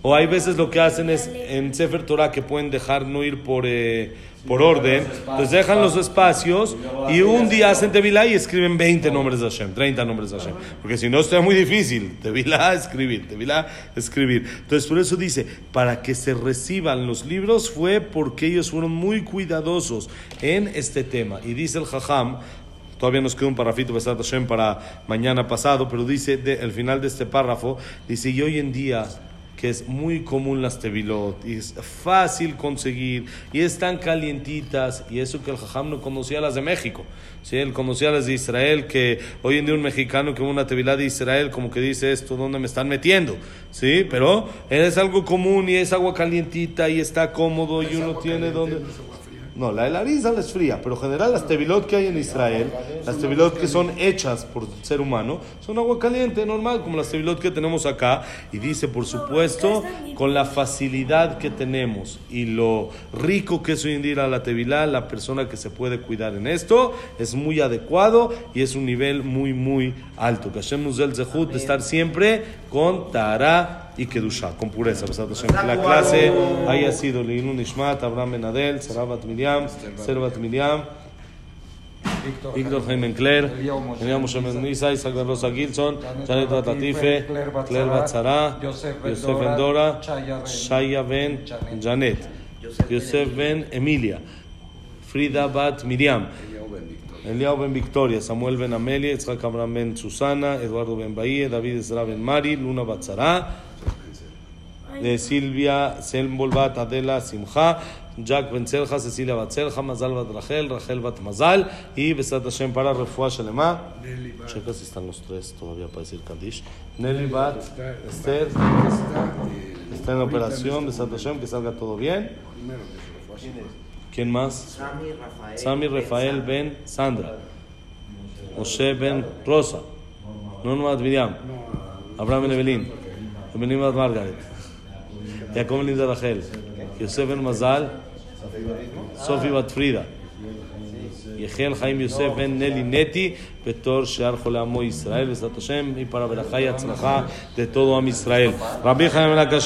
O 0.08 0.14
hay 0.14 0.28
veces 0.28 0.56
lo 0.56 0.70
que 0.70 0.80
hacen 0.80 1.10
es 1.10 1.28
en 1.34 1.74
Sefer 1.74 2.04
Torah 2.04 2.32
que 2.32 2.44
pueden 2.44 2.70
dejar 2.70 3.08
no 3.08 3.24
ir 3.24 3.42
por, 3.42 3.64
eh, 3.66 4.14
por 4.48 4.62
orden. 4.62 5.04
Entonces 5.22 5.50
dejan 5.50 5.82
los 5.82 5.98
espacios 5.98 6.78
y 7.10 7.22
un 7.22 7.50
día 7.50 7.72
hacen 7.72 7.92
Tevilá 7.92 8.24
y 8.28 8.36
escriben 8.36 8.78
20 8.78 9.10
nombres 9.10 9.40
de 9.40 9.50
Hashem, 9.50 9.74
30 9.74 10.06
nombres 10.06 10.30
de 10.30 10.38
Hashem. 10.38 10.54
Porque 10.84 11.00
si 11.00 11.10
no, 11.10 11.22
está 11.22 11.42
muy 11.42 11.56
difícil. 11.56 12.20
Tevilá, 12.22 12.72
escribir, 12.76 13.28
Tevilá, 13.28 13.66
escribir. 13.96 14.46
Entonces 14.60 14.88
por 14.88 15.00
eso 15.00 15.16
dice, 15.16 15.48
para 15.72 16.04
que 16.04 16.14
se 16.14 16.36
reciban 16.36 17.08
los 17.08 17.26
libros 17.26 17.72
fue 17.72 18.00
porque 18.00 18.46
ellos 18.46 18.70
fueron 18.70 18.92
muy 18.92 19.24
cuidadosos 19.24 20.08
en 20.44 20.68
este 20.68 21.04
tema. 21.04 21.40
Y 21.44 21.56
dice 21.56 21.80
el 21.80 21.86
Jajam, 21.86 22.38
Todavía 23.00 23.22
nos 23.22 23.36
queda 23.36 23.48
un 23.48 23.56
parrafito 23.56 23.94
para 24.48 25.02
mañana 25.08 25.48
pasado, 25.48 25.90
pero 25.90 26.06
dice 26.06 26.38
de- 26.38 26.60
el 26.60 26.72
final 26.72 27.02
de 27.02 27.08
este 27.08 27.26
párrafo, 27.26 27.78
dice, 28.08 28.30
y 28.30 28.42
hoy 28.42 28.58
en 28.60 28.72
día 28.72 29.06
que 29.58 29.70
es 29.70 29.88
muy 29.88 30.24
común 30.24 30.62
las 30.62 30.80
tevilot 30.80 31.46
y 31.46 31.56
es 31.56 31.74
fácil 32.04 32.56
conseguir 32.56 33.26
y 33.54 33.62
están 33.62 33.98
calientitas 33.98 35.06
y 35.10 35.20
eso 35.20 35.44
que 35.44 35.52
el 35.52 35.58
jajam 35.58 35.90
no 35.90 36.02
conocía 36.02 36.42
las 36.42 36.56
de 36.56 36.62
México. 36.62 37.06
¿sí? 37.42 37.58
Él 37.58 37.74
conocía 37.74 38.12
las 38.12 38.26
de 38.26 38.34
Israel, 38.34 38.88
que 38.88 39.20
hoy 39.44 39.58
en 39.58 39.66
día 39.66 39.76
un 39.76 39.82
mexicano 39.82 40.36
que 40.36 40.42
ve 40.42 40.50
una 40.50 40.68
tevilá 40.68 40.98
de 40.98 41.06
Israel 41.06 41.52
como 41.52 41.72
que 41.72 41.80
dice 41.80 42.12
esto, 42.12 42.36
¿dónde 42.36 42.60
me 42.60 42.66
están 42.66 42.88
metiendo? 42.88 43.38
¿Sí? 43.72 44.06
Pero 44.10 44.50
es 44.70 44.98
algo 44.98 45.26
común 45.26 45.70
y 45.70 45.76
es 45.76 45.94
agua 45.94 46.14
calientita 46.14 46.90
y 46.90 47.00
está 47.00 47.32
cómodo 47.32 47.84
y 47.84 47.96
uno 47.96 48.18
tiene 48.18 48.52
donde... 48.52 48.82
No, 49.56 49.72
la 49.72 49.84
de 49.86 49.90
la 49.90 50.00
Arizal 50.00 50.38
es 50.38 50.52
fría, 50.52 50.82
pero 50.84 50.96
en 50.96 51.02
general 51.02 51.32
las 51.32 51.48
tevilot 51.48 51.88
que 51.88 51.96
hay 51.96 52.08
en 52.08 52.18
Israel, 52.18 52.74
las 53.06 53.18
tevilot 53.18 53.58
que 53.58 53.70
son 53.70 53.90
hechas 53.98 54.44
por 54.44 54.64
el 54.64 54.70
ser 54.84 55.00
humano, 55.00 55.40
son 55.66 55.78
agua 55.78 55.98
caliente, 55.98 56.46
normal, 56.46 56.82
como 56.82 56.98
las 56.98 57.10
tevilot 57.10 57.40
que 57.40 57.52
tenemos 57.52 57.86
acá. 57.86 58.24
Y 58.52 58.58
dice, 58.58 58.90
por 58.90 59.06
supuesto, 59.06 59.82
con 60.16 60.34
la 60.34 60.44
facilidad 60.44 61.38
que 61.38 61.50
tenemos 61.50 62.20
y 62.30 62.48
lo 62.48 62.90
rico 63.14 63.64
que 63.64 63.74
es 63.74 63.86
hoy 63.86 63.94
en 63.94 64.02
día 64.02 64.28
la 64.28 64.44
tevilá, 64.44 64.86
la 64.88 65.08
persona 65.08 65.48
que 65.48 65.56
se 65.56 65.70
puede 65.70 66.02
cuidar 66.02 66.36
en 66.36 66.48
esto, 66.48 66.94
es 67.18 67.34
muy 67.34 67.62
adecuado 67.62 68.34
y 68.54 68.62
es 68.62 68.76
un 68.76 68.86
nivel 68.86 69.24
muy, 69.24 69.54
muy 69.54 69.94
alto. 70.18 70.52
Que 70.52 70.60
Hashem 70.60 70.84
nos 70.84 70.98
dé 70.98 71.06
el 71.06 71.14
de 71.14 71.58
estar 71.58 71.82
siempre 71.82 72.44
con 72.70 73.10
Tara 73.12 73.85
y 73.98 74.06
Kedusha, 74.06 74.52
con 74.58 74.70
pureza. 74.70 75.06
Que 75.06 75.54
la 75.54 75.82
clase 75.82 76.32
haya 76.68 76.92
sido 76.92 77.24
Leilun 77.24 77.60
Ishmat, 77.60 78.04
Abraham 78.04 78.34
Benadel, 78.34 78.82
Sarabat 78.82 79.24
Miriam, 79.26 79.68
Servat 79.98 80.38
Miriam, 80.38 80.84
Víctor 82.56 82.86
Jaime 82.86 83.14
Kler, 83.14 83.50
Miriam 84.00 84.22
Moshe 84.22 84.42
Mendiza, 84.42 84.92
Isaac 84.92 85.14
Rosa 85.16 85.52
Gilson, 85.52 86.00
Janet 86.28 86.50
Batatife, 86.50 87.26
Claire 87.68 87.90
Batzara, 87.90 88.62
Yosef 88.62 89.02
Ben 89.02 89.58
Dora, 89.58 90.02
Shaya 90.46 91.04
Ben 91.08 91.46
Janet, 91.80 92.28
Yosef 92.90 93.36
Ben 93.36 93.66
Emilia, 93.72 94.20
Frida 95.08 95.48
Bat 95.48 95.84
Miriam. 95.86 96.28
Eliao 97.26 97.58
Ben 97.58 97.74
Victoria, 97.74 98.22
Samuel 98.22 98.56
Ben 98.56 98.72
Amelia, 98.74 99.12
Yitzhak 99.16 99.44
Abraham 99.44 99.74
Ben 99.74 99.96
Susana, 99.96 100.62
Eduardo 100.62 100.96
Ben 100.96 101.16
Bahía, 101.16 101.50
David 101.50 101.78
Ezra 101.78 102.06
Ben 102.06 102.20
Mari, 102.20 102.56
Luna 102.56 102.84
Batzara, 102.86 103.48
de 105.02 105.18
Silvia 105.18 106.02
Selmbolbat 106.02 106.78
Adela 106.78 107.22
Simcha, 107.22 107.80
Jack 108.18 108.52
Ben 108.52 108.66
Celja, 108.66 108.98
Cecilia 109.00 109.36
Bat 109.36 109.52
Celja, 109.52 109.82
Mazal 109.82 110.14
Bat 110.14 110.32
Rachel, 110.34 110.70
Rachel 110.70 111.00
Bat 111.02 111.20
Mazal 111.20 111.70
y 111.96 112.14
Besat 112.14 112.44
Hashem 112.44 112.72
para 112.72 112.94
Refuah 112.94 113.30
Shalema. 113.30 113.82
Checa 114.48 114.74
si 114.74 114.84
están 114.84 115.06
los 115.08 115.22
tres 115.22 115.54
todavía 115.60 115.88
para 115.88 116.02
decir 116.02 116.22
Kaddish. 116.22 116.64
Nelly 116.98 117.26
Bat 117.26 117.58
Esther 118.08 118.48
está 119.94 120.14
en 120.14 120.22
operación, 120.22 120.86
Besat 120.86 121.10
Hashem, 121.10 121.40
que 121.40 121.48
salga 121.48 121.72
todo 121.72 121.98
bien. 121.98 122.32
¿Quién 124.14 124.32
más? 124.32 124.80
Sami 125.58 125.88
Rafael 125.88 126.42
Ben 126.42 126.78
Sandra. 126.86 127.38
Moshe 128.58 128.94
Ben 128.94 129.26
Rosa. 129.46 129.82
Non 130.64 130.80
Mat 130.80 131.02
Miriam. 131.02 131.36
Abraham 132.18 132.44
Ben 132.44 132.52
Evelyn. 132.54 132.92
Evelyn 133.54 133.80
Margaret. 133.80 134.55
יעקב 135.56 135.76
בן 135.76 135.86
ליזה 135.86 136.06
רחל, 136.06 136.38
יוסף 137.00 137.24
בן 137.24 137.40
מזל, 137.40 137.84
סופי 139.18 139.50
בת 139.52 139.72
פרידה. 139.72 140.02
יחל 141.38 141.76
חיים 141.76 142.02
יוסף 142.02 142.30
בן 142.36 142.60
נלי 142.60 142.84
נטי, 142.84 143.34
בתור 143.68 144.06
שאר 144.06 144.36
חולי 144.36 144.60
עמו 144.60 144.84
ישראל, 144.84 145.26
בעזרת 145.26 145.58
השם, 145.58 145.94
היא 145.96 146.06
פרה 146.10 146.28
ולחי 146.30 146.70
הצלחה 146.70 147.22
לטודו 147.58 147.98
עם 147.98 148.08
ישראל. 148.08 148.52
רבי 148.84 149.10
חיים 149.10 149.34
אלעקש 149.34 149.64